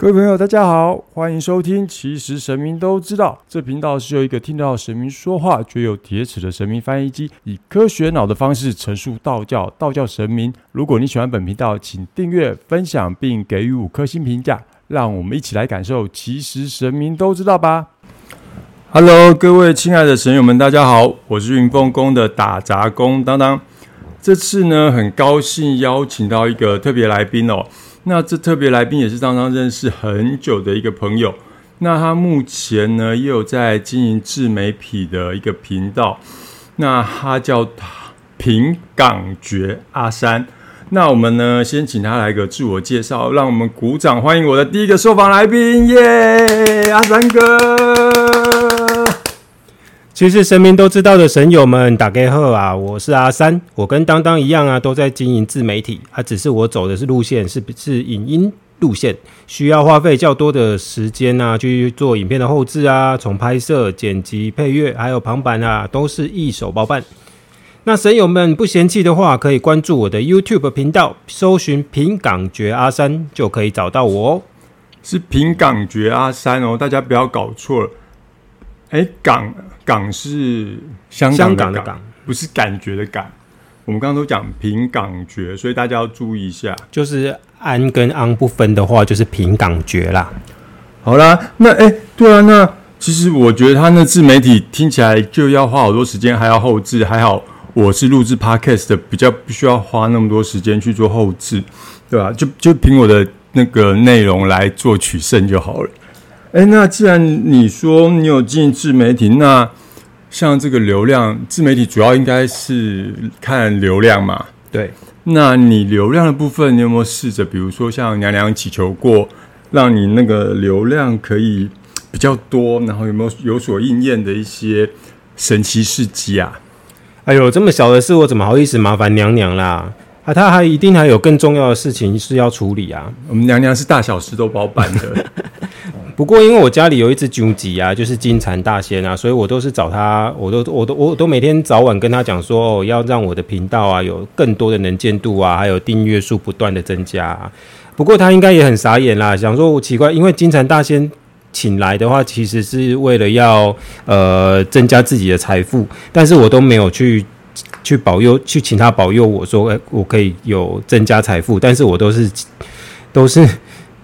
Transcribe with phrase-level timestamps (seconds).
[0.00, 1.84] 各位朋友，大家好，欢迎收听。
[1.84, 10.54] 其实神明都知道，这频道是由一个听到神明说话却有铁齿的神明翻译机，以科学脑的方式陈述道教、道教神明。
[10.70, 16.06] 如果你喜欢本频道，请订阅、分享并给予五颗星评价，让我们一起来感受。
[16.06, 17.88] 其实神明都知道吧。
[18.90, 23.60] Hello，各位亲爱的神友们，大家好，我是云凤宫的打杂工当当。
[24.22, 27.66] 这次呢，很高兴邀请到一个特别来宾哦。
[28.08, 31.34] 那这特别来宾也是当当认识很久的一个朋友。
[31.80, 36.18] 那他目前呢，也有在经营自媒体的一个频道。
[36.76, 37.68] 那他叫
[38.38, 40.46] 平港觉阿山。
[40.88, 48.57] 那我们呢，先请他来个自我介绍，让我们鼓掌欢迎我的第一个受访来宾，耶，阿山哥。
[50.18, 52.74] 其实神明都知道的神友们，打给后啊！
[52.74, 56.00] 我是阿三，我跟当当一样啊，都在经营自媒体。
[56.10, 67.00] 啊，只是我走的是路线，是是影音路线，需要花费较多的时间啊，去做影片的后置啊，从拍摄、剪辑、配乐，还有旁白啊，都是一手包办。
[67.84, 74.42] 那神友们不嫌弃的话，可以关注我的 YouTube 频道，搜寻“平港觉阿三”就可以找到我哦。
[75.00, 77.90] 是平港觉阿三哦，大家不要搞错了。
[78.90, 80.78] 哎，港港是
[81.10, 83.30] 香港的港，不是感觉的感。
[83.84, 90.30] 我们刚刚都讲凭感觉，所以大家要注意一下，就是安跟昂不分的话，就是凭感觉啦。
[91.02, 97.04] 好啦，那哎，对啊，那其实我觉得他那自媒体听起来就要花好多时间，还要后置。
[97.04, 101.62] 还好我是录制 podcast 的，比较不需要花那么多时间去做后置，
[102.10, 102.30] 对吧？
[102.32, 105.90] 就就凭我的那个内容来做取胜就好了。
[106.58, 109.70] 哎，那既然你说你有进自媒体，那
[110.28, 114.46] 像这个流量，自媒体主要应该是看流量嘛？
[114.72, 114.90] 对。
[115.22, 119.28] 那你流量的部分，你有没有试着，比如说像娘娘祈求过，
[119.70, 121.70] 让你那个流量可以
[122.10, 124.90] 比较多，然后有没有有所应验的一些
[125.36, 126.58] 神奇事迹啊？
[127.24, 129.92] 哎呦，这么小的事，我怎么好意思麻烦娘娘啦？
[130.24, 133.12] 啊，她还一定还有更重要的事情是要处理啊。
[133.28, 135.24] 我们娘娘是大小事都包办的。
[136.18, 147.38] 不过，因为我家里有一只军吉啊，就是金蝉大仙啊，所以我都是找他，我都我都我都每天早晚跟他讲说，哦，要让我的频道啊有更多的能见度啊，还有订阅数不断的增加。
[147.94, 151.08] 不过他应该也很傻眼啦，想说我奇怪，因为金蝉大仙
[151.52, 153.72] 请来的话，其实是为了要
[154.04, 157.24] 呃增加自己的财富，但是我都没有去
[157.84, 162.28] 去保佑，去请他保佑我说，哎，我可以有增加财富，但是我都是
[163.12, 163.48] 都是。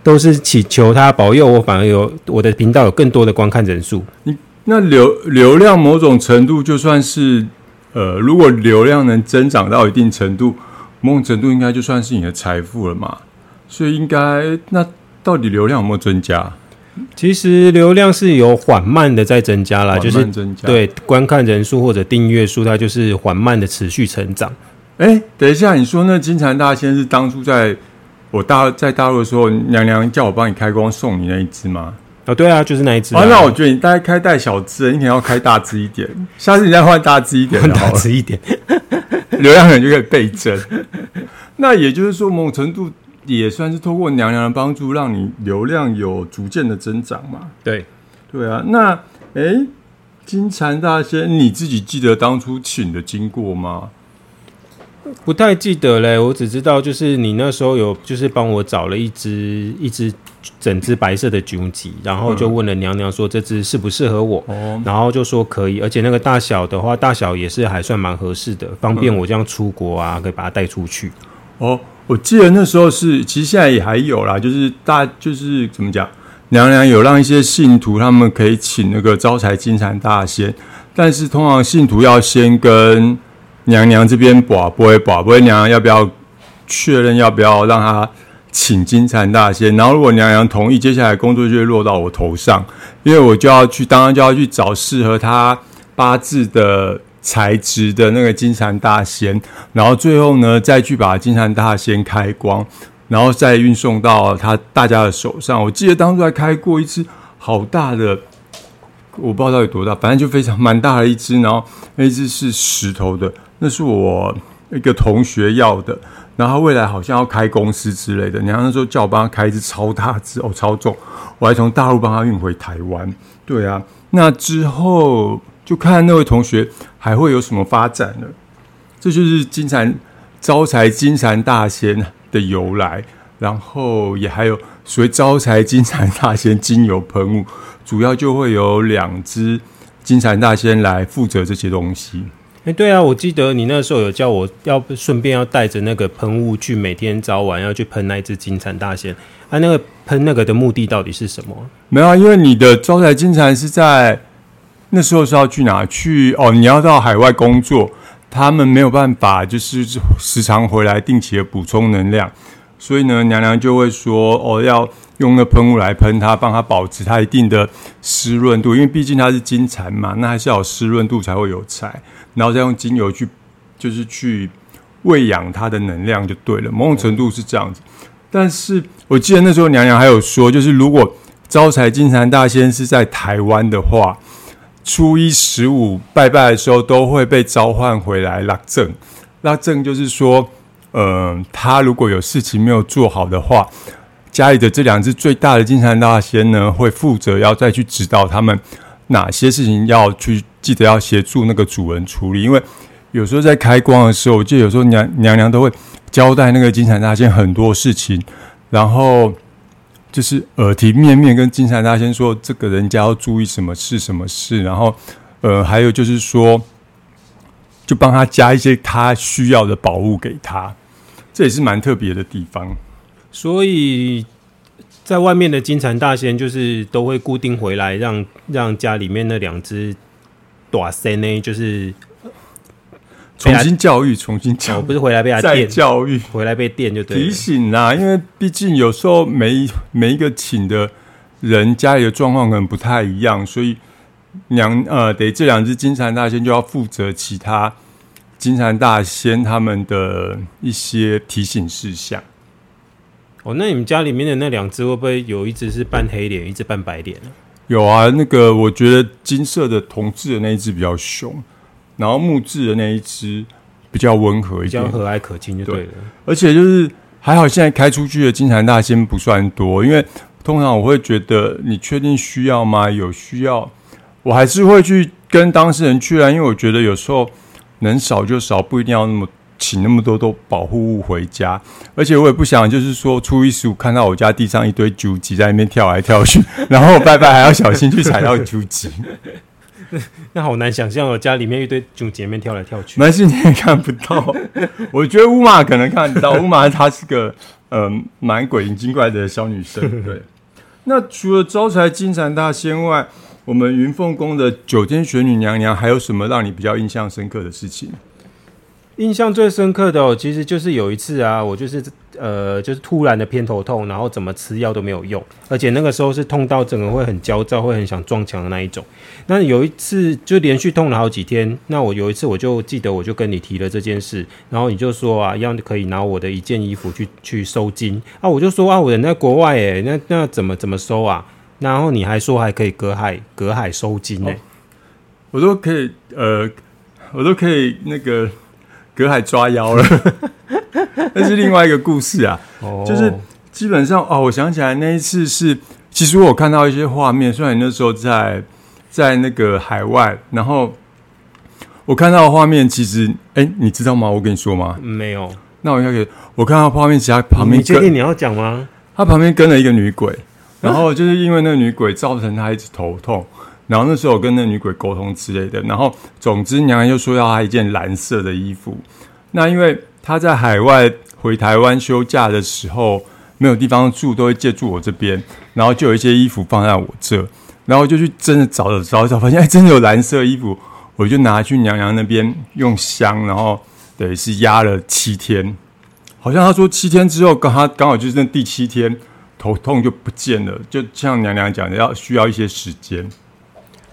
[0.05, 4.05] 都是祈求他保佑我，反而有我的频道有更多的观看人数。
[4.25, 7.47] 你那流流量某种程度就算是
[7.95, 10.55] 呃，如果流量能增长到一定程度，
[11.01, 13.17] 某种程度应该就算是你的财富了嘛。
[13.67, 14.87] 所以应该那
[15.23, 16.53] 到底流量有没有增加？
[17.17, 20.25] 其实流量是有缓慢的在增加啦，就是
[20.63, 24.53] 对观看人数或者订阅数，它就是缓慢的持续成长。
[24.99, 27.75] 哎，等一下，你说那金蝉大仙是当初在。
[28.34, 31.95] 我大在大陆的时候，娘娘叫我帮你开光送你那一只吗？
[32.27, 33.15] 啊，对啊，就是那一只。
[33.15, 36.09] 啊，那我觉得你大概开带小只，你可能要开大只一点。
[36.37, 38.37] 下次你再换大只一点，大只一点，
[39.39, 40.59] 流量可能就可以倍增。
[41.59, 42.91] 那也就是说，某种程度
[43.25, 47.39] 也算是透过娘娘的帮助，让你流量有逐渐的增长嘛？
[47.62, 47.87] 对，
[48.33, 48.65] 对啊。
[48.67, 48.99] 那
[49.34, 49.65] 哎，
[50.27, 53.91] 金蝉大仙，你自己记得当初请的经过吗？
[55.25, 60.13] 不太记得嘞，我只知道就是你那时候有就是帮我找了一只一只
[60.59, 64.43] 整只白色的橘吉，然后就问了娘娘说这只适不适合我，
[64.85, 71.13] 然后就说可以，而且那个大小的话，大小也是还算蛮合适的，方便我这样出国啊，可以把它带出去。
[71.59, 76.09] 哦，我记得那时候是，其实现在也还有啦，就是大就是怎么讲，
[76.49, 80.55] 娘娘有让一些信徒他们可以请那个招财金蝉大仙，
[80.95, 83.19] 但是通常信徒要先跟。
[83.65, 86.11] 娘娘这边保不会保不会，娘娘要不要
[86.67, 88.09] 确认要不要让他
[88.51, 89.75] 请金蝉大仙？
[89.77, 92.65] 然后如果娘娘同意，接下来工作就会落到我头上，
[93.03, 95.59] 因为我就要去，当然就要去找适合他
[95.97, 99.41] 八字的材质的那个金蝉大仙，
[99.73, 102.67] 然后最后呢再去把金蝉大仙开光，
[103.09, 105.65] 然后再运送到他大家的手上。
[105.65, 107.05] 我记得当初还开过一只
[107.38, 108.19] 好大的。
[109.17, 113.33] 我不知道到底多大，反正就非常蛮大的一只，然后那只是石头的，
[113.64, 114.37] 那是我
[114.70, 115.99] 一个同学要的，
[116.37, 120.94] 然后未来好像要开公司之类的，然后那时候叫我帮他开一只超大只哦，超重，
[121.38, 123.11] 我还从大陆帮他运回台湾。
[123.46, 126.69] 对啊，那之后就看那位同学
[126.99, 128.28] 还会有什么发展了。
[129.00, 129.94] 这就是金蝉
[130.43, 133.02] 招财金蝉大仙的由来，
[133.38, 137.46] 然后也还有所谓招财金蝉大仙精油喷雾，
[137.87, 139.58] 主要就会有两只
[140.02, 142.25] 金蝉大仙来负责这些东西。
[142.64, 149.14] 哎，对啊，我记得你那时候有叫我要顺便要带着那个喷雾去，每天早晚要去喷那只金蝉大仙。
[149.50, 151.55] 啊，那个喷那个的目的到底是什么？
[151.90, 154.19] 没有啊，因为你的招财金蝉是在
[154.88, 156.32] 那时候是要去哪去？
[156.38, 157.90] 哦，你要到海外工作，
[158.31, 159.84] 他们没有办法，就是
[160.19, 162.32] 时常回来定期的补充能量，
[162.78, 164.88] 所以呢，娘娘就会说，哦，要
[165.19, 167.69] 用那喷雾来喷它，帮它保持它一定的
[168.00, 172.00] 湿润度，因为毕竟它是金蝉嘛，那还是要有湿润度才会有财。
[172.35, 173.29] 然后再用精油去，
[173.79, 174.51] 就是去
[175.03, 176.71] 喂养它的能量就对了。
[176.71, 177.81] 某种程度是这样子，
[178.31, 181.17] 但是我记得那时候娘娘还有说，就是如果
[181.49, 184.19] 招财金蟾大仙是在台湾的话，
[184.83, 188.93] 初一十五拜拜的时候都会被召唤回来拉正。
[189.43, 190.51] 拉正就是说，
[190.93, 193.69] 呃，他如果有事情没有做好的话，
[194.33, 198.59] 家里的这两只最大的金蝉大仙呢，会负责要再去指导他们。
[199.09, 202.43] 哪些事情要去记得要协助那个主人处理？
[202.43, 202.62] 因为
[203.12, 205.71] 有时候在开光的时候，我记得有时候娘娘娘都会
[206.11, 208.21] 交代那个金蝉大仙很多事情，
[208.71, 209.33] 然后
[210.11, 214.95] 就是耳提面面跟金蝉大仙说这个人家要注意什么事什么事，然后
[215.43, 216.61] 呃还有就是说，
[217.87, 220.75] 就帮他加一些他需要的宝物给他，
[221.33, 222.75] 这也是蛮特别的地方，
[223.31, 224.25] 所以。
[225.05, 229.95] 在外面的金蝉大仙就是都会固定回来，让让家里面那两只
[230.71, 231.93] 短仙呢，就是
[233.37, 237.95] 重新教育，重新教育，不是回来被他电教育，回来被电就对提醒啦。
[237.95, 240.91] 因为毕竟有时候每每一个请的
[241.43, 243.77] 人家里的状况可能不太一样，所以
[244.49, 247.71] 娘呃，得这两只金蝉大仙就要负责其他
[248.39, 252.23] 金蝉大仙他们的一些提醒事项。
[253.44, 257.31] 哦，那你们家里面的那两只会不会有一只是半黑脸，一只半白脸呢？
[257.67, 261.43] 有啊，那个我觉得金色的铜制的那一只比较凶，
[261.99, 263.44] 然后木质的那一只
[263.91, 265.93] 比较温和一点，比较和蔼可亲就对了。
[266.25, 270.02] 而且就是还好，现在开出去的金蝉大仙不算多，因为
[270.43, 272.90] 通常我会觉得你确定需要吗？
[272.90, 273.70] 有需要，
[274.23, 277.31] 我还是会去跟当事人去啊，因为我觉得有时候
[277.81, 279.29] 能少就少，不一定要那么。
[279.59, 281.61] 请那么多都保护物回家，
[281.95, 288.91] 而且我也不想，就是说初一十五看到我家地上一堆九级在那边跳来跳去， 然后拜拜还要小心去踩到九级，
[290.35, 293.01] 那好难想象哦，家里面一堆九级面跳来跳去。
[293.01, 294.35] 没事，你也看不到。
[294.91, 297.35] 我觉得乌马可能看得到，乌马她是个
[297.71, 300.03] 嗯蛮鬼灵精怪的小女生。
[300.03, 300.21] 对，
[300.85, 303.07] 那除了招财金蝉大仙外，
[303.45, 307.91] 我们云凤宫的九天玄女娘娘还有什么让你比较印象深刻的事情？
[308.96, 311.82] 印象最深刻的哦，其实就是有一次啊，我就是
[312.17, 318.85] 呃，就是突然的偏头痛，然后怎么吃药都没有用，而且那个时候是痛到整个会很焦躁，会很想撞墙的那一种。
[319.26, 331.26] 那有一次就连续痛了好几天，那我有一次我就记得我就跟你提了这件事，然后你就说啊，要可以拿我的一件衣服去去收金啊，我就说啊，我人在国外诶，那那怎么怎么收啊？
[331.58, 334.32] 然后你还说还可以隔海隔海收金呢，
[335.32, 336.49] 我都可以呃，
[337.12, 338.31] 我都可以那个。
[338.94, 339.85] 隔海抓妖了，
[341.14, 342.38] 那是另外一个故事啊。
[342.87, 343.12] 就是
[343.50, 345.58] 基本上哦，我想起来那一次是，
[345.91, 348.42] 其实我看到一些画面，虽然那时候在
[348.90, 350.73] 在那个海外，然后
[351.85, 354.09] 我看到的画面，其实哎，你知道吗？
[354.11, 354.76] 我跟你说吗？
[354.80, 355.30] 没有。
[355.62, 358.69] 那我应该给我看到画面，其他旁边，你确定你要讲吗？
[358.97, 360.16] 他旁边跟了一个女鬼，
[360.61, 363.26] 然后就是因为那个女鬼造成他一直头痛。
[363.66, 368.76] 然后那时候我跟那女鬼沟通之类的，然后总之娘娘又说要她一件蓝色的衣服。
[369.30, 373.02] 那因为她在海外回台湾休假的时候
[373.38, 375.23] 没有地方住，都会借住我这边，
[375.54, 377.26] 然后就有一些衣服放在我这，
[377.64, 380.59] 然后就去真的找了找找，发现哎真的有蓝色衣服，
[380.97, 383.59] 我就拿去娘娘那边用香，然后
[383.97, 385.56] 等于是压了七天，
[386.21, 388.97] 好像她说七天之后刚好刚好就是那第七天
[389.38, 393.09] 头痛就不见了，就像娘娘讲的要需要一些时间。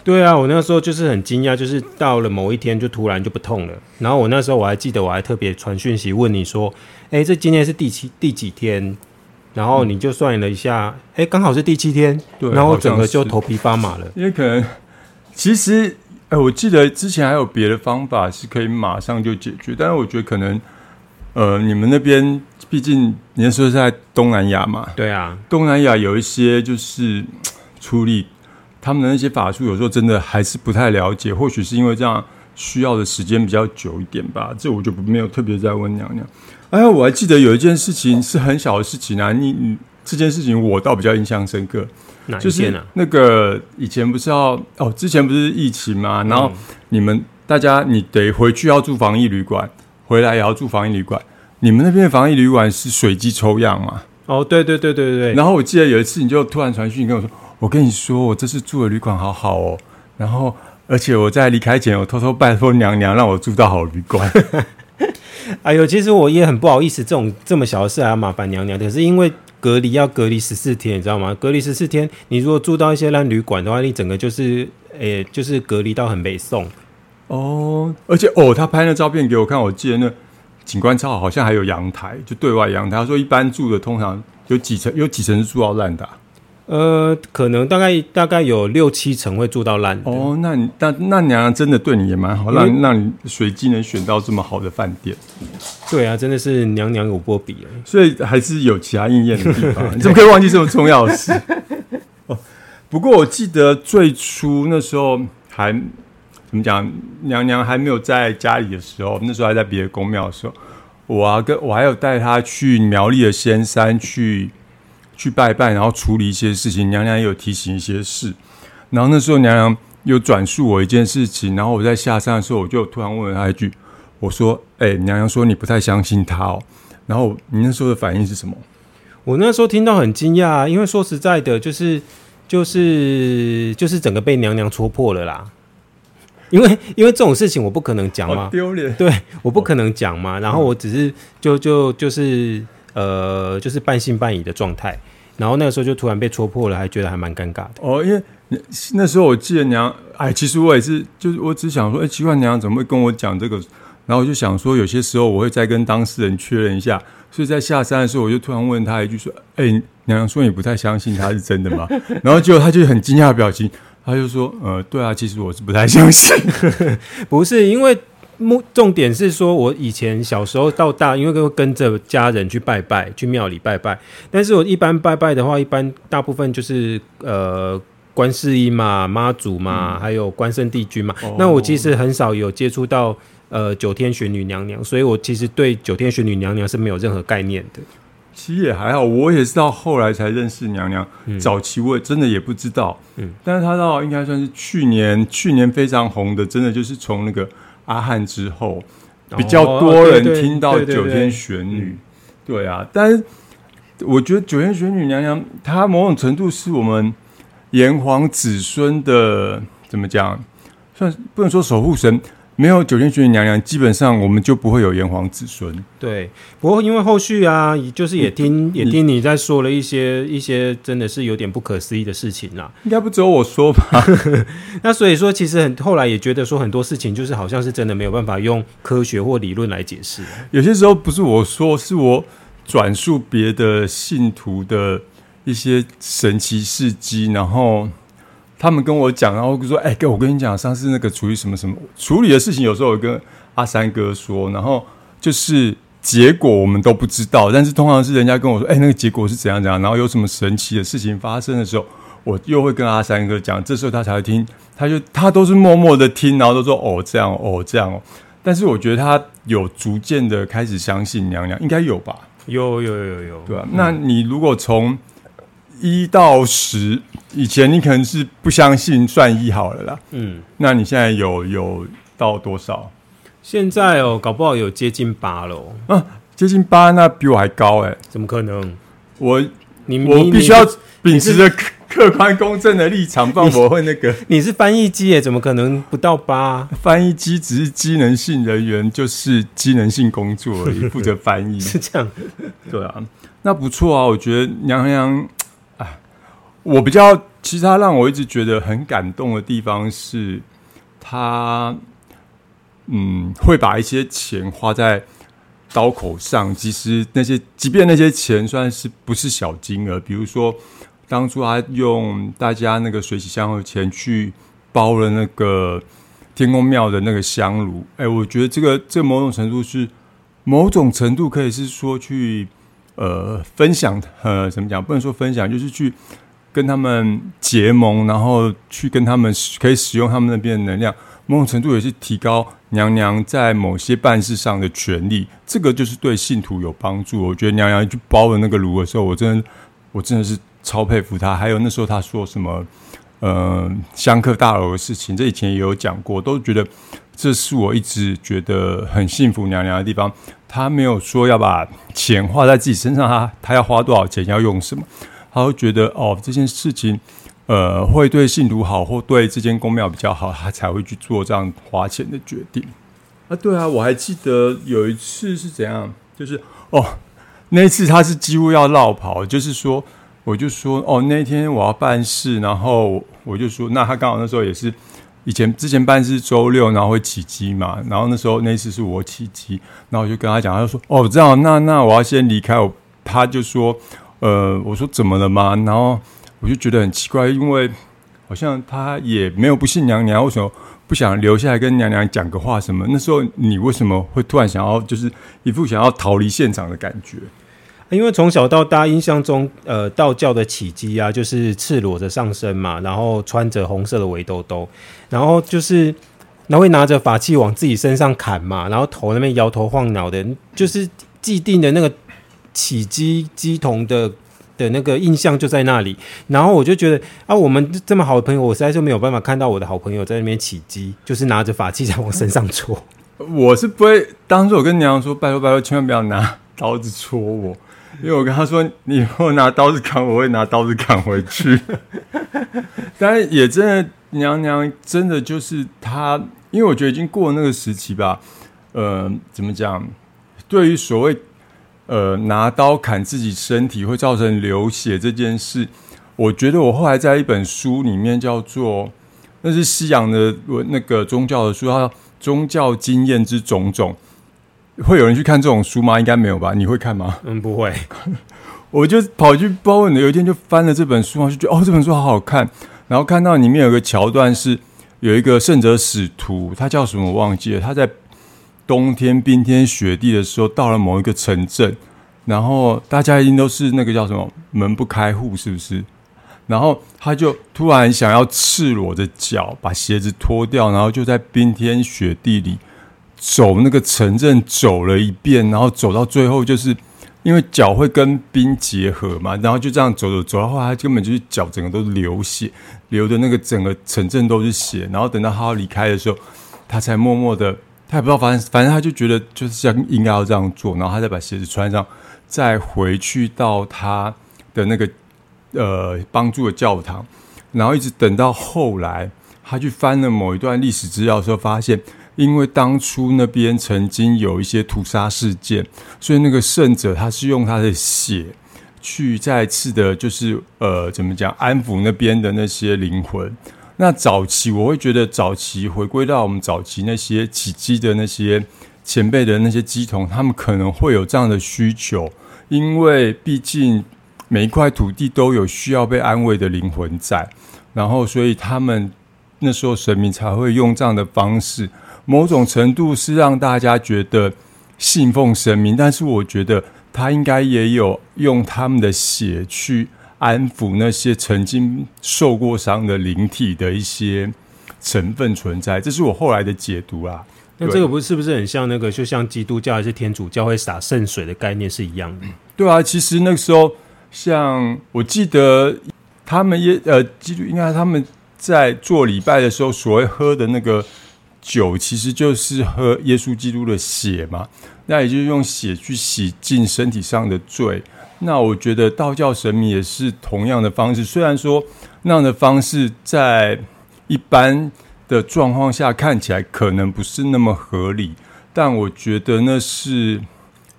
[0.03, 3.73] 对啊，我那时候就是很惊讶，就是到了某一天就突然就不痛了。
[3.99, 6.73] 然后我那时候我还记得，我还特别传讯息问你说
[7.11, 8.97] ：“哎，这今天是第七第几天？”
[9.53, 12.19] 然后你就算了一下，哎，刚好是第七天。
[12.39, 14.11] 对，然后整个就头皮发麻了。
[14.15, 14.63] 因为可能
[15.35, 15.95] 其实，
[16.29, 20.59] 哎，我记得之前还有别的方法是可以马上就解决，但是我觉得可能，
[21.33, 27.23] 呃，你们那边毕竟你那时候在东南亚嘛，对啊，东南亚有一些就是
[27.79, 28.25] 出力。
[28.81, 32.23] 他们的那些法术有时候真的还是不太了解，或许是因为这样
[32.55, 34.51] 需要的时间比较久一点吧。
[34.57, 36.25] 这我就没有特别在问娘娘。
[36.71, 41.85] 哎呀，我还记得有一件事情是很小的事情啊，你你这件事情，我倒比较印象深刻，
[42.39, 42.85] 就是哪一件啊？
[42.93, 46.51] 那个以前不是要哦，之前不是疫情嘛，然后
[46.89, 49.69] 你们大家你得回去要住防疫旅馆，
[50.07, 51.21] 回来也要住防疫旅馆。
[51.59, 54.01] 你们那边的防疫旅馆是随机抽样嘛？
[54.25, 55.33] 哦，对对对对对对。
[55.33, 57.29] 然后我记得有一次，你就突然传讯跟我说
[57.61, 59.77] ：“我跟你说，我这次住的旅馆好好哦。”
[60.17, 60.55] 然后，
[60.87, 64.31] 而且我在离开前，我偷偷拜托娘娘让我住到好旅馆。
[65.61, 68.79] 哎呦，其实我也很不好意思，这种这么小的事还要麻烦娘娘。
[68.79, 71.35] 可是因为隔离要隔离十四天，你知道吗？
[71.39, 76.67] 隔离十四天，你如果住到一些烂旅馆的话，你整个就是，诶、就是隔离到很北宋。
[77.27, 80.11] 哦，而且哦，他拍那照片给我看，我记得那
[80.65, 82.97] 景观超好，好像还有阳台，就对外阳台。
[82.97, 86.17] 他说一般住的通常有几层，有几层是住到烂的啊、
[86.71, 90.01] 呃，可能大概大概有六七成会住到烂。
[90.05, 95.13] 哦，那你那那娘娘真的对你也蛮好，让让你随机能选到这么好的饭店，
[95.89, 97.69] 对啊，真的是娘娘有波比了。
[97.83, 99.85] 所以还是有其他应验的地方。
[99.93, 101.33] 你怎么可以忘记这么重要的事？
[102.27, 102.37] 哦，
[102.89, 105.73] 不过我记得最初那时候还
[106.49, 106.89] 怎么讲，
[107.23, 110.53] 娘娘还没有在家里的时候，那时候还在别的宫庙的时候，
[111.07, 114.49] 我啊跟我还有带她去苗栗的仙山去
[115.21, 118.33] 去拜拜，然后处理一些事情，娘娘也有提醒一些事。
[118.89, 123.71] 然后那时候娘娘有转述我一件事情，然后我在下山的时候，我就突然问了她一句，
[124.19, 126.59] 我说：“哎、娘娘说你不太相信她哦。”
[127.05, 128.57] 然后你那时候的反应是什么？
[129.23, 132.01] 我那时候听到很惊讶啊，因为说实在的，就是
[132.47, 135.45] 就是就是整个被娘娘戳破了啦。
[136.49, 138.91] 因为因为这种事情我不可能讲嘛，丢脸！
[138.95, 139.13] 对，
[139.43, 140.39] 我不可能讲嘛。
[140.39, 144.99] 然后我只是就就就是呃，就是半信半疑的状态。
[145.37, 147.71] 然后那个时候就突然被戳破了，还觉得还蛮尴尬的。
[147.81, 148.57] 哦，因为那
[148.93, 153.59] 那时候我记得娘，哎，其实我也是，就是我只想说，哎，奇怪，娘怎么会跟我讲这个？
[154.05, 157.01] 然后我就想说，有些时候我会再跟当事人确认一下。
[157.31, 159.65] 所以在下山的时候，我就突然问他一句说：“哎，
[160.05, 161.87] 娘娘说你不太相信他是真的吗？”
[162.21, 163.71] 然后结果他就很惊讶的表情，
[164.05, 166.35] 他就说：“呃，对啊，其实我是不太相信。
[167.29, 167.97] 不是因为
[168.41, 173.97] 目重点是说，我以前小时候到大，因为会跟着家人去拜拜，去庙里拜拜。
[174.29, 177.81] 但是我一般拜拜的话，一般大部分就是呃。
[178.13, 181.15] 观世音嘛，妈祖嘛，还有关圣帝君嘛。
[181.23, 183.15] 哦那我其实很少有接触到
[183.47, 187.79] 呃九天玄女娘娘，所以我其实对九天玄女娘娘是没有任何概念的。”
[188.35, 191.07] 其实也还好，我也是到后来才认识娘娘。
[191.39, 197.47] 早期我也真的也不知道，嗯但是她到应该算是去年，去年非常红的，真的就是从那个
[197.91, 198.81] 阿汉之后，
[199.35, 201.97] 比较多人听到九天玄女。
[202.45, 203.21] 对啊，但是
[203.99, 207.13] 我觉得九天玄女娘娘，她某种程度是我们
[207.71, 210.41] 炎黄子孙的怎么讲，
[210.95, 212.19] 算不能说守护神。
[212.61, 215.83] 没有九天玄女娘娘，基本上我们就不会有炎黄子孙。
[215.97, 222.71] 对，不过因为后续啊，就是也听也听你在说了一些一些真的是有点不可思议的事情啦。
[222.83, 224.05] 应该不只有我说吧？
[224.83, 230.21] 那所以说，其实很后来也觉得说很多事情就是好像是真的没有办法用科学或理论来解释。
[230.51, 232.23] 有些时候不是我说，是我
[232.67, 235.01] 转述别的信徒的
[235.45, 237.89] 一些神奇事迹，然后
[238.61, 243.19] 他们跟我讲，然后就说：“哎、哥，我跟你讲，上次那个处理什么什么处理的事情，有时候我跟
[243.55, 244.85] 阿三哥说，然后
[245.19, 251.83] 就是结果我们都不知道，但是通常是人家跟我说：‘哎、那个结果是怎样怎样’，然后有什么神奇的事情发生的时候，
[252.23, 254.45] 我又会跟阿三哥讲，这时候他才会听，
[254.77, 257.99] 他就他都是默默的听，然后都说：‘哦，这样哦，这样哦。’
[258.43, 262.15] 但是我觉得他有逐渐的开始相信娘娘，应该有吧？
[262.45, 264.95] 有有有有，对吧、那你如果从
[265.81, 267.01] 一到十，
[267.33, 269.99] 以前你可能是不相信，算一好了啦。
[270.11, 271.85] 嗯，那你现在有有
[272.17, 272.91] 到多少？
[273.41, 278.77] 现在哦，搞不好有接近八了哦，啊，接近八，那比我还高哎、怎么可能？
[279.17, 279.41] 我
[279.87, 280.65] 你你我必须要
[281.01, 286.69] 秉持着客客观公正的立场，不然我会那个你是翻译机耶，怎么可能不到八？
[286.81, 291.59] 翻译机只是机能性人员，就是机能性工作而已， 负责翻译。
[291.59, 292.07] 是这样？
[292.69, 293.03] 对啊，
[293.41, 295.27] 那不错啊，我觉得娘娘，啊，
[296.63, 300.41] 我比较其实他让我一直觉得很感动的地方是，
[300.99, 301.75] 他
[302.87, 305.03] 嗯会把一些钱花在
[305.73, 310.55] 刀口上，其实那些即便那些钱算是不是小金额，比如说
[311.07, 314.31] 当初他用大家那个水洗香的钱去
[314.71, 315.81] 包了那个
[316.35, 319.87] 天宫庙的那个香炉，哎，我觉得这个这某种程度是。
[320.43, 322.47] 某种程度可以是说去
[322.95, 324.83] 呃分享，呃怎么讲？
[324.83, 325.93] 不能说分享，就是去
[326.53, 330.93] 跟他们结盟，然后去跟他们可以使用他们那边的能量。
[331.27, 337.25] 某种程度也是提高娘娘在某些办事上的权利，这个就是对信徒有帮助。
[337.25, 339.47] 我觉得娘娘去包了那个炉的时候，我真的
[339.93, 341.33] 我真的是超佩服她。
[341.33, 342.65] 还有那时候她说什么，
[343.19, 346.67] 呃，香客大楼的事情，这以前也有讲过，都觉得
[347.15, 350.11] 这是我一直觉得很幸福娘娘的地方。
[350.49, 354.83] 她没有说要把钱花在自己身上，她她要花多少钱，要用什么，
[355.33, 356.99] 他会觉得哦，这件事情，
[357.45, 362.63] 呃，会对信徒好，或对这间公庙比较好，他才会去做这样花钱的决定。
[363.27, 366.85] 啊，对啊，我还记得有一次是怎样，就是哦，
[367.49, 369.83] 那一次他是几乎要绕跑，就是说，
[370.23, 374.73] 我就说哦，那天我要办事，然后我就说，那他刚好那时候也是。
[375.23, 379.61] 以前之前办事周六，然后会起机嘛，然后那时候那次是我起机，
[379.91, 382.57] 然后我就跟他讲，他就说：“哦，这样，那那我要先离开。”
[383.05, 383.77] 他就说
[384.21, 385.99] ：“呃，我说怎么了吗？”然后
[386.39, 387.69] 我就觉得很奇怪，因为
[388.27, 390.49] 好像他也没有不信娘娘，为什么
[390.87, 392.85] 不想留下来跟娘娘讲个话什么？
[392.89, 395.11] 那时候你为什么会突然想要，就是
[395.43, 397.17] 一副想要逃离现场的感觉？
[397.89, 404.65] 因为从小到大，印象中，呃，道教的起基啊，就是赤裸着上身嘛，然后穿着红色的围兜兜，
[405.09, 405.93] 然后就是，
[406.47, 410.25] 然后会拿着法器往自己身上砍嘛，然后头那边摇头晃脑的，
[410.55, 410.89] 就是
[411.21, 411.91] 既定的那个
[412.53, 414.11] 起鸡鸡童的
[414.57, 415.97] 的那个印象就在那里。
[416.27, 422.83] 然后我就觉得啊，我们这么好的朋友，我实在是没有办法看到我的好朋友在那边起鸡，就是拿着法器在往身上戳。
[423.17, 427.55] 我是不会，当时我跟娘娘说，拜托拜托，千万不要拿刀子戳我。
[428.01, 431.59] 因为我跟她说，你以后拿刀子砍，我会拿刀子砍回去。
[432.97, 438.19] 但是也真的，娘娘真的就是她，因为我觉得已经过了那个时期吧。
[438.71, 439.87] 呃，怎么讲？
[440.47, 441.15] 对于所谓
[441.91, 445.67] 呃拿刀砍自己身体会造成流血这件事，
[446.15, 448.89] 我觉得我后来在一本书里面叫做，
[449.41, 450.33] 那是西洋的
[450.69, 453.93] 那个宗教的书，它《宗教经验之种种》。
[454.85, 455.99] 会有人去看这种书吗？
[455.99, 456.53] 应该没有吧？
[456.53, 457.17] 你会看吗？
[457.25, 457.73] 嗯，不会。
[458.71, 462.49] 我就跑去包问的，有一天就翻了这本书，就觉得哦，这本书好好看。
[462.87, 464.57] 然后看到里面有个桥段是
[465.01, 467.59] 有一个圣者使徒，他叫什么我忘记了。
[467.59, 467.89] 他在
[468.65, 471.75] 冬天冰天雪地的时候到了某一个城镇，
[472.25, 475.83] 然后大家一定都是那个叫什么门不开户，是不是？
[476.47, 482.57] 然后他就突然想要赤裸着脚把鞋子脱掉，然后就在冰天雪地里。
[483.23, 486.75] 走那个城镇走了一遍，然后走到最后，就是
[487.21, 492.51] 因为脚会跟冰结合嘛，然后就这样走走走到后来，他根本就是脚整个都流血，
[492.89, 494.89] 流的那个整个城镇都是血。
[494.91, 496.17] 然后等到他要离开的时候，
[496.67, 497.55] 他才默默的，
[497.87, 501.85] 他也不知道，反正反正他就觉得就是像应该要这样做，然后他再把鞋子穿上，
[502.31, 504.15] 再回去到他
[504.53, 504.89] 的那个
[505.51, 507.05] 呃帮助的教堂，
[507.51, 509.11] 然后一直等到后来，
[509.43, 511.77] 他去翻了某一段历史资料的时候，发现。
[512.17, 515.65] 因为当初那边曾经有一些屠杀事件，
[515.99, 518.25] 所以那个圣者他是用他的血
[518.81, 523.33] 去再次的，就是呃，怎么讲安抚那边的那些灵魂。
[523.77, 528.45] 那早期我会觉得，早期回归到我们早期那些起基的那些
[528.83, 532.11] 前辈的那些基童，他们可能会有这样的需求，
[532.49, 533.83] 因为毕竟
[534.27, 537.29] 每一块土地都有需要被安慰的灵魂在，
[537.73, 538.91] 然后所以他们
[539.39, 541.69] 那时候神明才会用这样的方式。
[542.05, 544.33] 某种程度是让大家觉得
[544.77, 554.31] 信奉神明，但是我觉得他应该也有用他们的血去安抚那些曾经受过伤的灵体的一些
[554.81, 557.23] 成分存在，这是我后来的解读啊。
[557.61, 562.25] 那这个不是不是很像那个，就像基督教还是天主教会洒圣水的概念是一样的？
[562.57, 563.71] 对啊，其实那个时候，
[564.09, 565.75] 像我记得
[566.25, 568.03] 他们也呃，基督应该他们
[568.37, 570.83] 在做礼拜的时候所谓喝的那个。
[571.43, 574.47] 酒其实就是喝耶稣基督的血嘛，
[574.85, 577.81] 那也就是用血去洗净身体上的罪。
[578.19, 581.63] 那我觉得道教神明也是同样的方式，虽然说
[582.03, 583.57] 那样的方式在
[584.05, 584.71] 一般
[585.11, 588.13] 的状况下看起来可能不是那么合理，
[588.53, 590.21] 但我觉得那是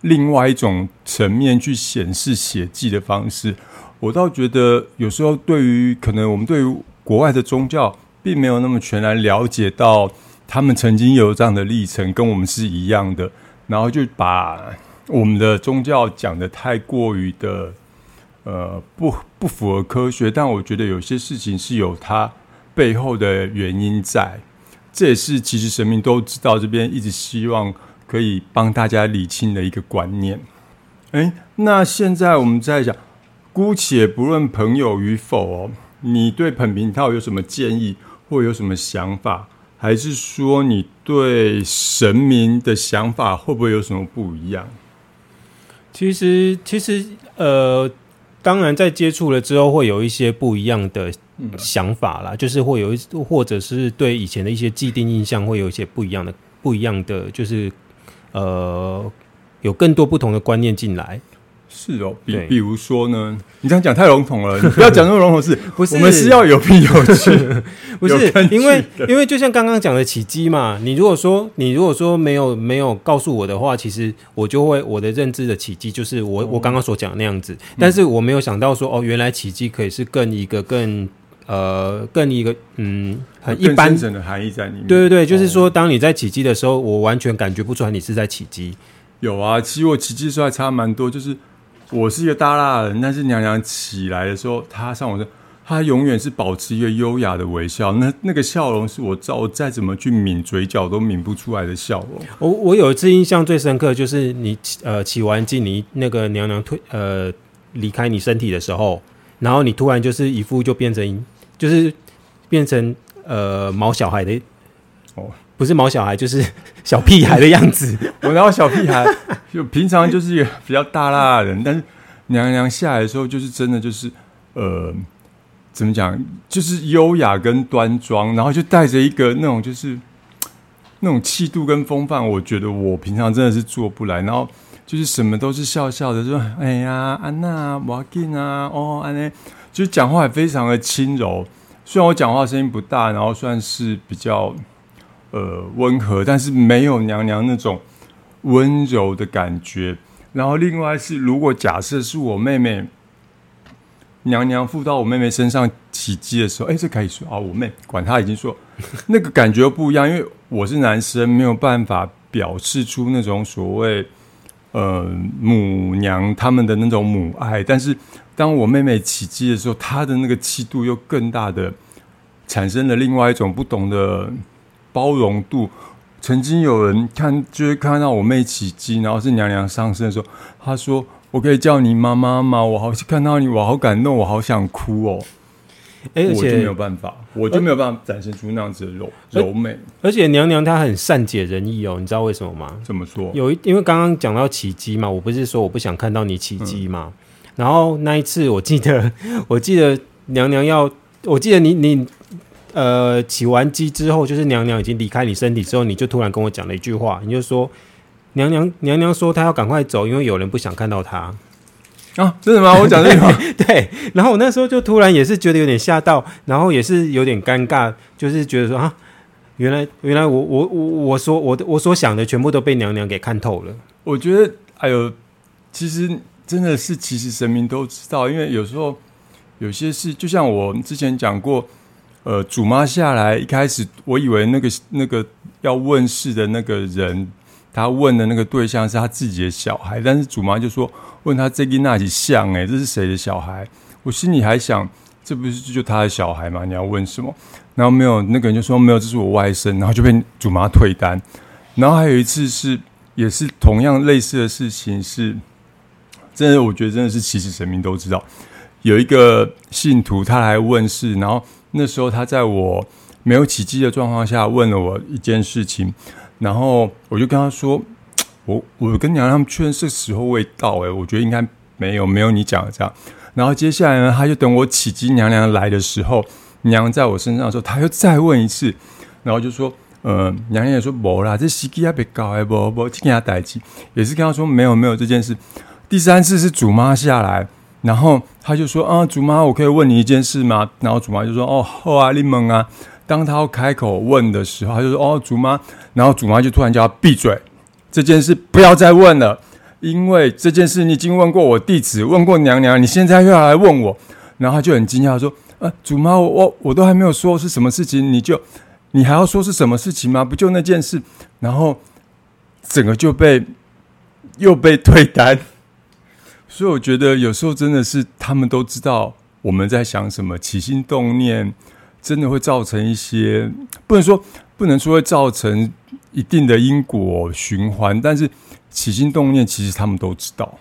[0.00, 3.54] 另外一种层面去显示血迹的方式。
[4.00, 10.10] 我倒觉得有时候对于可能我们对于国外的宗教并没有那么全然了解到。
[10.44, 13.30] 他们曾经有这样的历程，跟我们是一样的，
[13.68, 14.60] 然后就把
[15.06, 17.72] 我们的宗教讲的太过于的，
[18.44, 20.30] 呃，不不符合科学。
[20.30, 22.30] 但我觉得有些事情是有它
[22.74, 24.40] 背后的原因在，
[24.92, 27.72] 这也是其实神明都知道，这边一直希望
[28.06, 30.40] 可以帮大家理清的一个观念。
[31.12, 32.94] 哎，那现在我们在讲，
[33.52, 37.96] 姑且不论朋友与否哦，你对捧平套有什么建议，
[38.28, 39.48] 或有什么想法？
[39.76, 44.68] 还是说你对神明的想法会不会有什么不一样？
[45.92, 47.04] 其实，其实，
[47.36, 47.90] 呃，
[48.40, 51.12] 当然在接触了之后，会有一些不一样的
[51.58, 57.70] 想法啦，就是会有一或者是对以前的一些既定印象会有一些不一样的不一样的，就是
[58.32, 59.10] 呃
[59.60, 61.20] 有更多不同的观念进来。
[61.74, 65.56] 是哦，比比如说呢，你这样讲太笼统了，你不要讲那么笼统是。
[65.74, 65.94] 不是。
[65.94, 67.30] 我们是要有凭有据，
[67.98, 76.26] 不是因为因为就像刚刚讲的起机嘛，你如果说你如果说没有没有告诉我的话，其实我就会我的认知的起机就是哦。
[76.26, 81.08] 我、我刚刚所讲的那样子，嗯但是我没有想到说哦，原来起机可以是更一个更
[81.46, 84.86] 呃更一个嗯很一般的含义在里面。
[84.86, 88.74] 对对对，就是哦说，当你在起机的时候，我完全感觉不出来你是在起机。
[89.20, 91.36] 有啊，其实我起机的时候还差蛮多，就是
[91.90, 95.26] 我是一个大辣的人，但是娘娘起来的时候，她上我说，
[95.64, 102.20] 她永远是保持一个优雅的微笑，那那个笑容是我照我再怎么去抿嘴角都抿不出来的笑容。
[102.40, 107.32] 我我有一次印象最深刻，就是你起呃起完机，你那个娘娘退呃
[107.74, 109.00] 离开你身体的时候，
[109.38, 111.24] 然后你突然就是一副就变成
[111.62, 111.94] 就是
[112.48, 112.92] 变成
[113.24, 114.42] 呃毛小孩的
[115.14, 116.44] 哦，不是毛小孩，就是
[116.82, 117.96] 小屁孩的样子。
[118.22, 119.06] 我然后小屁孩，
[119.54, 121.80] 就平常就是一个比较大辣的人，但是
[122.26, 124.10] 娘娘下来的时候，就是真的就是
[124.54, 124.92] 呃，
[125.72, 129.96] 怎么讲，就是优雅跟端庄，然后就带着一个那种就是
[130.98, 134.48] 那种气度跟风范，我觉得我平常真的是做不来，然后
[134.84, 139.30] 就是什么都是笑笑的，说哎呀安娜瓦金啊，哦安呢，
[139.72, 141.46] 就讲话非常的轻柔，
[141.84, 144.54] 虽然我讲话声音不大，然后算是比较。
[145.34, 147.80] 呃温和，但是没有娘娘那种
[148.42, 149.96] 温柔的感觉。
[150.34, 152.84] 然后另外是，如果假设是我妹妹
[154.24, 158.54] 娘娘附到我妹妹身上起鸡的时候，哎，这可以说啊，我妹管她已经说
[159.06, 164.06] 那个感觉不一样，因为我是男生，没有办法表示出那种所谓
[164.72, 167.64] 呃母娘他们的那种母爱。
[167.64, 167.96] 但是
[168.34, 171.72] 当我妹妹起鸡的时候，她的那个气度又更大的
[172.46, 174.30] 产生了另外一种不同的。
[174.94, 175.70] 包容度，
[176.20, 180.26] 曾经有人看，就是看到我妹起鸡，然后是娘娘上身的时候，
[180.62, 182.62] 他说：“我可以叫你妈妈吗？
[182.62, 185.18] 我好看到你，我好感动，我好想哭哦。
[186.12, 189.78] 哎，而我就没有办法，我就没有办法展现出那样子的柔柔美。
[190.02, 192.70] 而且娘娘她很善解人意哦，你知道为什么吗？
[192.84, 193.30] 怎么说？
[193.32, 197.10] 有一，因为刚刚讲到起鸡嘛，我不是说我不想看到你起鸡嘛。
[197.56, 199.12] 然后那一次，我记得，
[199.48, 200.90] 我记得娘娘要，
[201.24, 202.06] 我记得你你
[202.72, 207.70] 呃起完鸡之后，就是娘娘已经离开你身体之后，你就突然跟我讲了一句话，你就说
[208.34, 211.34] 娘娘娘娘说她要赶快走，因为有人不想看到她。
[212.16, 212.78] 啊，真的吗？
[212.78, 213.32] 我讲这个吗？
[213.56, 218.94] 对，然后我那时候就突然也是觉得有点吓到，然后也是有点尴尬，就是觉得说啊，
[219.56, 223.74] 原来原来我我我我所我的我所想的全部都被娘娘给看透了。
[224.04, 225.10] 我觉得，哎呦，
[225.72, 226.20] 其实
[226.52, 228.94] 真的是，其实神明都知道，因为有时候
[229.58, 231.66] 有些事，就像我之前讲过，
[232.24, 235.24] 呃，主妈下来一开始，我以为那个那个
[235.62, 237.26] 要问世的那个人，
[237.72, 243.66] 他问的那个对象是他自己的小孩，但是主妈就说问他这个那起像，哎，这是谁的小孩？
[244.02, 244.86] 我心里还想，
[245.24, 246.66] 这不是就他的小孩吗？
[246.66, 247.34] 你要问什么？
[247.74, 251.18] 然后没有那个人就说没有，这是我外甥，然后就被主妈退单。
[251.76, 252.78] 然后还有一次是。
[253.14, 255.36] 也是同样类似的事情，是
[256.34, 258.22] 真的，我觉得真的是其实神明都知道。
[258.82, 261.42] 有一个信徒他来问事，然后
[261.72, 262.84] 那时候他在我
[263.22, 265.94] 没有起机的状况下问了我一件事情，
[266.38, 267.80] 然后我就跟他说
[268.46, 272.92] ：“我我跟娘娘他们确认是时候未到，诶，我觉得应该没有没有你讲的这样。”
[273.34, 276.24] 然后接下来呢，他就等我起机娘娘来的时候，
[276.62, 278.74] 娘娘在我身上的时候，他又再问一次，
[279.22, 279.72] 然后就说。
[280.04, 283.60] 呃，娘娘也说无啦，这司机还被搞还无无，去跟他代志，
[283.94, 285.32] 也是跟他说没有没有这件事。
[285.92, 287.46] 第三次是祖妈下来，
[287.82, 290.70] 然后他就说啊，祖妈，我可以问你一件事吗？
[290.80, 292.66] 然后祖妈就说哦，好啊，你们啊。
[293.06, 295.60] 当他要开口问的时候，他就说哦，祖妈，
[295.92, 297.38] 然后祖妈就突然叫他闭嘴，
[297.90, 299.38] 这件事不要再问了，
[299.80, 303.94] 因为这件事你已经问过我弟子，问过娘娘，你现在又要来问我，
[304.38, 308.40] 然后他就很惊讶说，啊，祖妈，我我我都还没有说是什么事情，你就。
[308.92, 310.24] 你还要说是什么事情吗？
[310.24, 311.02] 不就那件事，
[311.40, 311.78] 然后
[312.66, 313.44] 整个就被
[314.38, 315.38] 又被退单，
[316.54, 321.54] 所以我觉得有时候真的是他们都知道我们在想什么，起心动念
[322.02, 323.50] 真的会造成一些
[323.86, 324.22] 不能说
[324.58, 325.72] 不能说会造成
[326.12, 328.28] 一定的因果循环，但是
[328.70, 330.58] 起心动念其实他们都知道。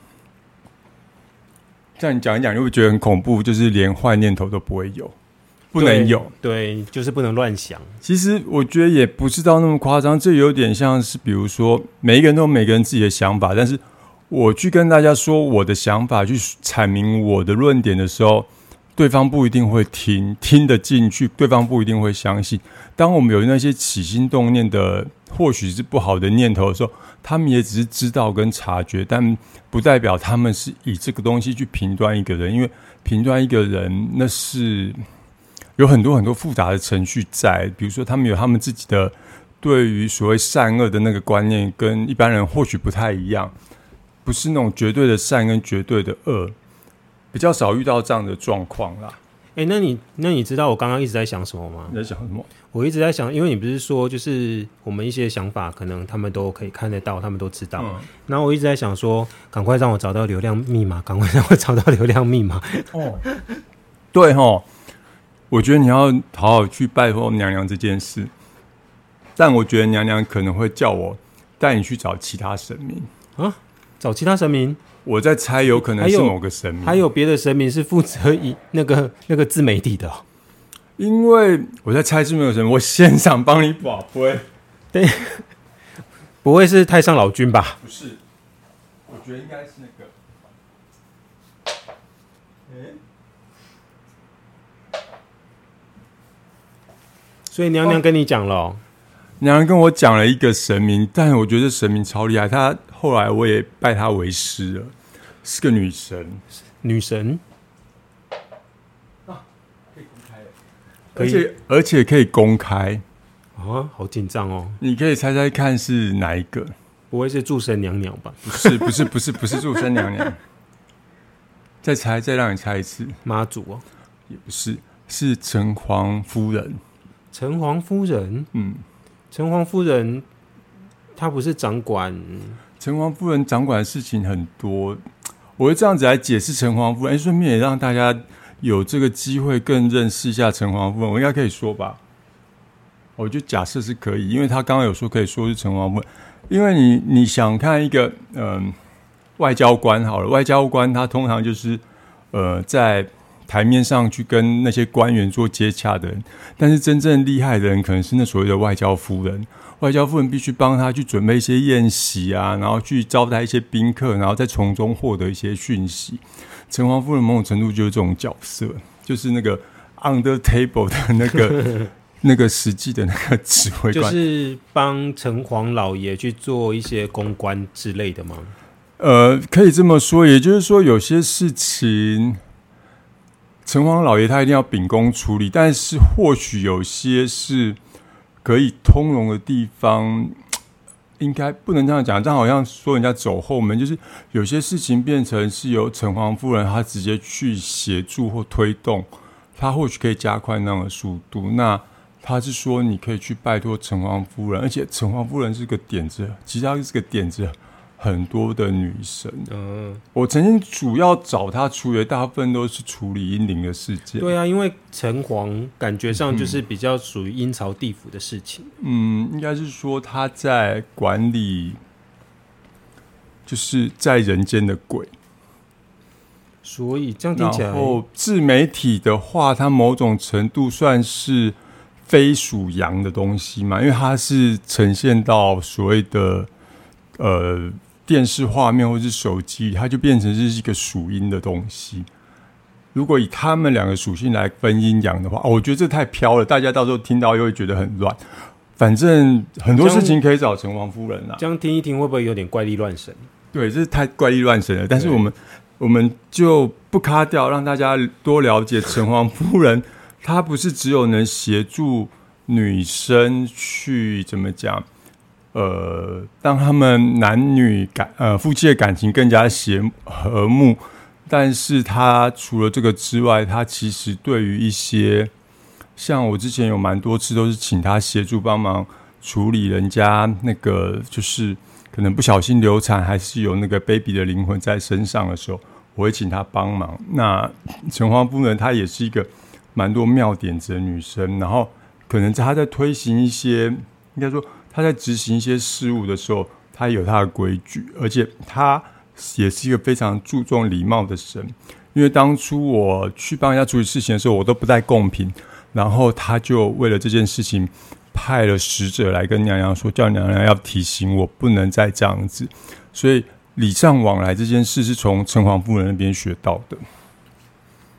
[1.99, 5.12] 这样你讲一讲，就会觉得很恐怖，就是连坏念头都不会有。
[5.73, 7.80] 不能有，对，就是不能乱想。
[7.99, 13.77] 其实我觉得也不是到那么夸张，这有点像是，比如说每一个人都有每个人自己的想法，但是
[14.32, 18.46] 我去跟大家说我的想法，去阐明我的论点的时候，
[18.96, 22.58] 对方不一定会听，听得进去，对方不一定会相信。
[22.96, 26.89] 当我们有那些起心动念的，或许是不好的念头的时候，
[27.22, 29.38] 他们也只是知道跟察觉，但
[29.70, 32.72] 不代表他们是以这个东西去评断一个人，因为
[33.04, 34.96] 评断一个人那是
[35.76, 39.12] 有很多很多复杂的程序在，比如说他们有他们自己的
[39.60, 43.52] 对于所谓善恶的那个观念，跟一般人或许不太一样。
[44.23, 46.49] 不是那种绝对的善跟绝对的恶，
[47.31, 49.10] 比较少遇到这样的状况啦。
[49.55, 51.88] 哎，那你那你知道我刚刚一直在想什么吗？
[51.91, 52.45] 你在想什么？
[52.71, 57.84] 我一直在想，因为你不是说就是我们一些想法，可能他们都可以看得到，他们都知道。
[58.27, 62.62] 然后我一直在想说，赶快让我找到流量密码，赶快让我找到流量密码。
[62.93, 63.19] 哦，
[64.13, 64.63] 对哈，
[65.49, 68.25] 我觉得你要好好去拜托娘娘这件事，
[69.36, 71.17] 但我觉得娘娘可能会叫我
[71.60, 73.03] 带你去找其他神明
[73.36, 73.53] 啊。
[74.01, 80.11] 找其他神明，我在猜，有可能是某个神明，还有别的神明是负责以那个 那个自媒体的。
[80.97, 84.39] 因为我在猜是没有神，我现场帮你保，不会，
[84.91, 85.07] 对，
[86.41, 87.77] 不会是太上老君吧？
[87.83, 88.17] 不是，
[89.05, 90.09] 我觉得应该是那个。
[97.51, 98.75] 所以娘娘跟你讲了。
[99.39, 102.47] 娘娘跟我讲了一个神明，但我觉得神明超厉害。
[102.47, 104.85] 他后来我也拜她为师了，
[105.43, 106.31] 是个女神，
[106.81, 107.39] 女神
[109.25, 109.41] 啊，
[109.95, 110.37] 可以公开，
[111.15, 113.01] 而且而且可以公开
[113.57, 114.71] 啊，好紧张哦！
[114.79, 116.63] 你可以猜猜看是哪一个？
[117.09, 118.31] 不会是祝生娘娘吧？
[118.43, 120.33] 不是，不是，不是，不是祝生娘娘。
[121.81, 123.81] 再猜，再让你猜一次，妈祖哦，
[124.27, 126.75] 也不是，是城隍夫人。
[127.31, 128.75] 城隍夫人，嗯。
[129.31, 130.21] 城隍夫人，
[131.15, 132.13] 她不是掌管
[132.82, 134.98] 城隍夫人掌管的事情很多，
[135.56, 138.20] 我会这样子来解释城隍夫人，顺便也让大家
[138.62, 141.12] 有这个机会更认识一下城隍夫人。
[141.12, 141.98] 我应该可以说吧？
[143.15, 146.08] 我就假设是可以，因为他刚刚有说可以说是城隍夫人，
[146.50, 148.74] 因为你你想看一个嗯
[149.38, 151.80] 外交官好了，外交官他通常就是
[152.32, 153.06] 呃在。
[153.51, 156.23] 台面上去跟那些官员做接洽的人，
[156.57, 159.45] 但是真正厉害的人可能是那所谓的外交夫人。
[159.79, 166.17] 外交夫人必须帮他去准备一些宴席啊，然后去招待一些宾客，然后再从中获得一些讯息。
[166.69, 168.69] 城隍夫人某种程度就是这种角色，
[169.03, 169.59] 就是那个
[169.97, 171.87] under table 的那个
[172.23, 178.37] 那个实际的那个指挥官，就是帮城隍老爷去做一些公关之类的吗？
[178.99, 182.37] 呃，可以这么说，也就是说有些事情。
[183.65, 187.76] 城隍老爷他一定要秉公处理，但是或许有些是
[188.43, 190.30] 可以通融的地方，
[191.19, 192.21] 应该不能这样讲。
[192.21, 193.97] 这样好像说人家走后门，就是
[194.32, 199.06] 有些事情变成是由城隍夫人她直接去协助或推动，
[199.58, 201.52] 他或许可以加快那样的速度。
[201.52, 201.80] 那
[202.21, 207.50] 他是说你可以去拜托城隍夫人，而且城隍夫人是个点子，其实他是个点子。
[208.03, 214.19] 很多的女神，嗯，我曾经主要找她处理，大部分都是处理阴灵的事件。
[214.19, 218.65] 对啊，因为城隍感觉上就是比较属于阴曹地府的事情。
[218.79, 221.73] 嗯，应该是说他在管理，
[223.45, 225.07] 就是在人间的鬼。
[226.63, 231.53] 所以这样听起来，然后自媒体的话，它某种程度算是
[232.07, 236.47] 非属阳的东西嘛，因为它是呈现到所谓的
[237.19, 237.71] 呃。
[238.12, 242.04] 电视画面或是手机，它就变成是一个属阴的东西。
[242.91, 248.13] 如果以他们两个属性来分阴阳的话，我觉得这太飘了，大家到时候听到又会觉得很乱。
[248.76, 251.38] 反正很多事情可以找城隍夫人啊。
[251.39, 253.15] 这样听一听会不会有点怪力乱神？
[253.54, 254.86] 对，这是太怪力乱神了。
[254.86, 255.32] 但是我们
[255.78, 259.82] 我们就不卡掉，让大家多了解城隍夫人。
[260.21, 262.10] 她不是只有能协助
[262.47, 264.84] 女生去怎么讲？
[265.53, 270.77] 呃，让他们男女感呃夫妻的感情更加协和睦，
[271.27, 275.29] 但是他除了这个之外，他其实对于一些
[275.97, 278.85] 像我之前有蛮多次都是请他协助帮忙
[279.21, 281.53] 处理人家那个就是
[281.91, 285.59] 可能不小心流产，还是有那个 baby 的灵魂在身上的时候，
[285.95, 286.97] 我会请他帮忙。
[287.11, 287.51] 那
[287.91, 289.27] 陈黄夫人她也是一个
[289.73, 291.69] 蛮多妙点子的女生，然后
[292.07, 294.41] 可能在她在推行一些应该说。
[294.71, 298.81] 他在执行一些事务的时候，他有他的规矩，而且他
[299.36, 301.45] 也是一个非常注重礼貌的神。
[301.93, 305.29] 因为当初我去帮人家处理事情的时候，我都不带贡品，
[305.73, 307.67] 然后他就为了这件事情
[308.13, 312.47] 派了使者来跟娘娘说，叫娘娘要提醒我不能再这样子。
[312.93, 316.77] 所以礼尚往来这件事是从城隍夫人那边学到的。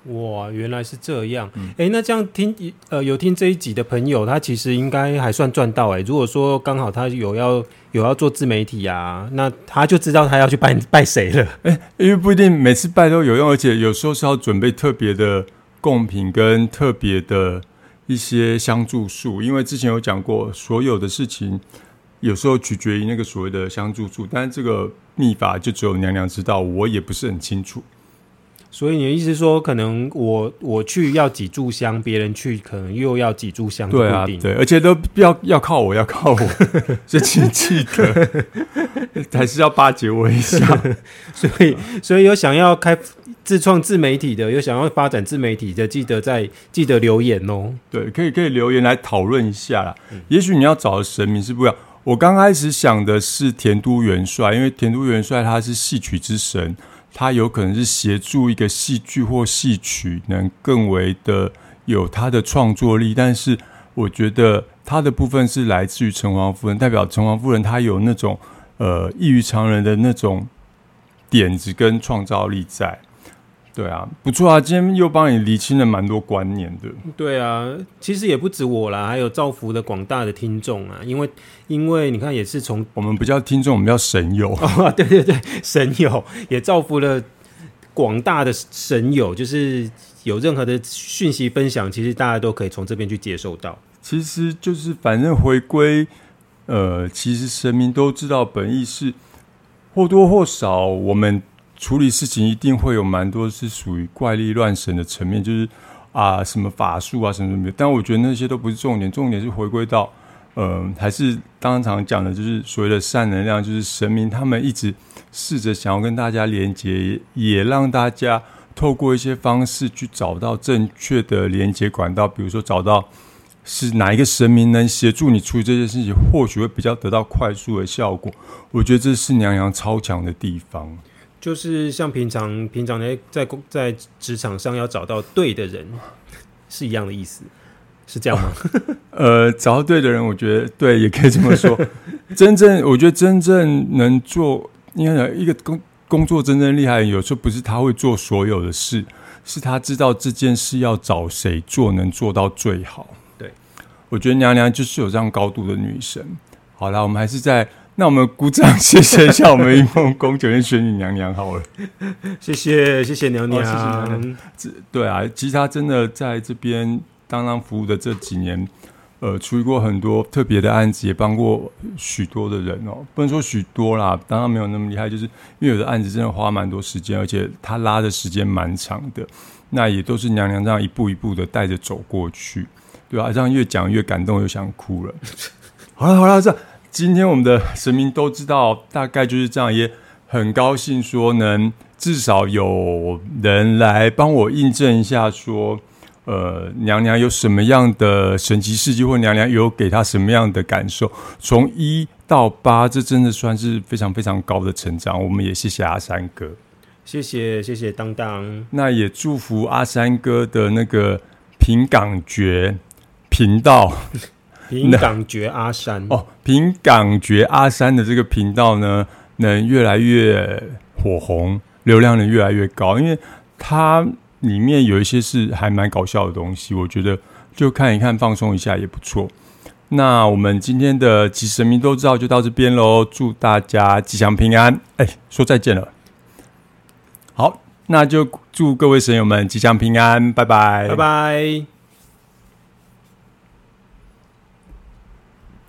[0.07, 1.49] 哇，原来是这样。
[1.77, 2.55] 哎、那这样听
[2.89, 11.47] 呃有听这一集的朋友，他其实应该还算赚到哎、如果说刚好他有要有要做自媒体啊，那他就知道他要去拜 拜谁了。
[11.63, 15.47] 哎因为不一定每次拜都有用，而且有时候是要准备特别的
[15.81, 17.61] 贡品跟特别的
[18.07, 21.61] 一些香柱树，因为之前有讲过，所有的事情
[22.19, 27.83] 有时候取决于那个所谓的香柱树，但是这个秘法就只有娘娘知道，我也不是很清楚。
[28.75, 34.27] 所以你的意思是说，可能我我去要几炷香，别人去可能又要几炷香，对啊。
[34.41, 36.39] 对，而且都要要靠我，要靠我，
[37.07, 38.45] 所以请记得
[39.39, 40.59] 还是要巴结我一下。
[41.35, 42.99] 所以所以有想要开
[43.45, 47.75] 自创自媒体的，有想要发展自媒体的，记得在记得留言哦。
[47.91, 49.95] 对，可以可以留言来讨论一下啦。
[50.29, 51.77] 也许你要找的神明是不一样。
[52.05, 56.75] 我刚开始想的是田都元帅，因为田都元帅他是戏曲之神，
[57.15, 61.53] 他有可能是协助一个戏剧或戏曲能更为的
[61.85, 63.15] 有他的创作力。
[63.15, 63.59] 但是
[63.95, 68.39] 我觉得他的部分是来自于城隍夫人，代表城隍夫人她有那种
[68.79, 70.47] 呃异于常人的那种
[71.29, 73.01] 点子跟创造力在。
[73.75, 76.89] 对啊，不错啊，今天又帮你厘清了蛮多观念的。
[77.17, 81.31] 对啊，其实也不止我啦，还有造福了广大的听众啊，因为
[81.69, 84.53] 因为你看也是从我们不叫听众，我们叫神友。
[84.61, 87.23] 哦，对对对，神友也造福了
[87.95, 89.91] 广大的神友，就是
[90.25, 93.79] 有任何的讯息分享，其实大家都可以从这边去接受到。
[94.03, 96.07] 其实就是反正回归，
[96.67, 99.15] 呃，其实神明都知道本意是
[99.95, 101.43] 或多或少，我们
[101.83, 105.69] 处理事情一定会有蛮多是属于怪力乱神的层面，就是
[106.13, 107.75] 啊什么法术啊什么什么的。
[107.77, 110.09] 但我觉得那些都不是重点，重点是回归到，
[110.55, 114.95] 呃，还是当场讲的，就是所谓的善能量，就是神明他们一直
[115.33, 118.41] 试着想要跟大家连接，也让大家
[118.77, 123.09] 透过一些方式去找到正确的连接管道，比如说找到。
[123.65, 128.33] 是哪一个神明能协助你处理这件事情，或许会比较得到快速的效果。
[128.73, 130.99] 我觉得这是娘娘超强的地方。
[131.43, 135.85] 就是像平常平常在在工在职场上要找到对的人，
[136.69, 137.43] 是一样的意思，
[138.07, 138.53] 是这样吗？
[139.11, 141.77] 呃，找到对的人，我觉得对，也可以这么说。
[142.37, 149.05] 真正，我觉得真正能做，应该讲一个工工作真正厉害有时候不是他会做所有的事，
[149.45, 153.09] 是他知道这件事要找谁做，能做到最好。
[153.37, 153.51] 对，
[154.11, 156.25] 我觉得娘娘就是有这样高度的女神。
[156.77, 157.69] 好啦，我们还是在。
[158.03, 161.63] 那我们鼓掌，谢谢一下我们一梦宫酒店玄女娘娘好了。
[162.41, 164.37] 谢谢谢谢娘娘，哦谢谢娘娘
[164.91, 168.69] 对啊，其实她真的在这边当当服务的这几年，
[169.21, 173.07] 呃，处理过很多特别的案子，也帮过许多的人哦。
[173.15, 175.23] 不能说许多啦，当然没有那么厉害，就是
[175.61, 179.25] 因为有的案子真的花蛮多时间，而且她拉的时间蛮长的。
[179.71, 182.67] 那也都是娘娘这样一步一步的带着走过去，
[183.09, 183.33] 对吧、啊？
[183.33, 185.15] 这样越讲越感动，又想哭了。
[185.95, 186.51] 好了好了，这
[186.93, 189.91] 今天我们的神明都知道，大概就是这样，也
[190.29, 195.81] 很高兴说能至少有人来帮我印证一下说。
[196.25, 201.11] 呃，娘娘有什么样的神奇事迹，或娘娘有给她什么样的感受？
[201.41, 205.21] 从一到八，这真的算是非常非常高的成长。
[205.21, 206.49] 我们也谢谢阿三哥，
[207.05, 211.21] 谢谢谢谢当当，那也祝福阿三哥的那个
[211.59, 212.77] 平港觉
[213.29, 213.93] 频道
[214.81, 219.07] 平港觉阿山哦，平港觉阿三的这个频道呢，
[219.37, 220.63] 能越来越
[220.97, 223.19] 火红，流量能越来越高，因为
[223.59, 224.07] 它。
[224.43, 227.17] 里面有一些是还蛮搞笑的东西，我觉得
[227.55, 229.29] 就看一看，放松一下也不错。
[229.91, 233.05] 那我们今天的吉神明都知道，就到这边喽。
[233.05, 234.81] 祝大家吉祥平安！
[234.97, 235.93] 哎，说再见了。
[237.35, 241.72] 好，那就祝各位神友们吉祥平安，拜拜，拜拜。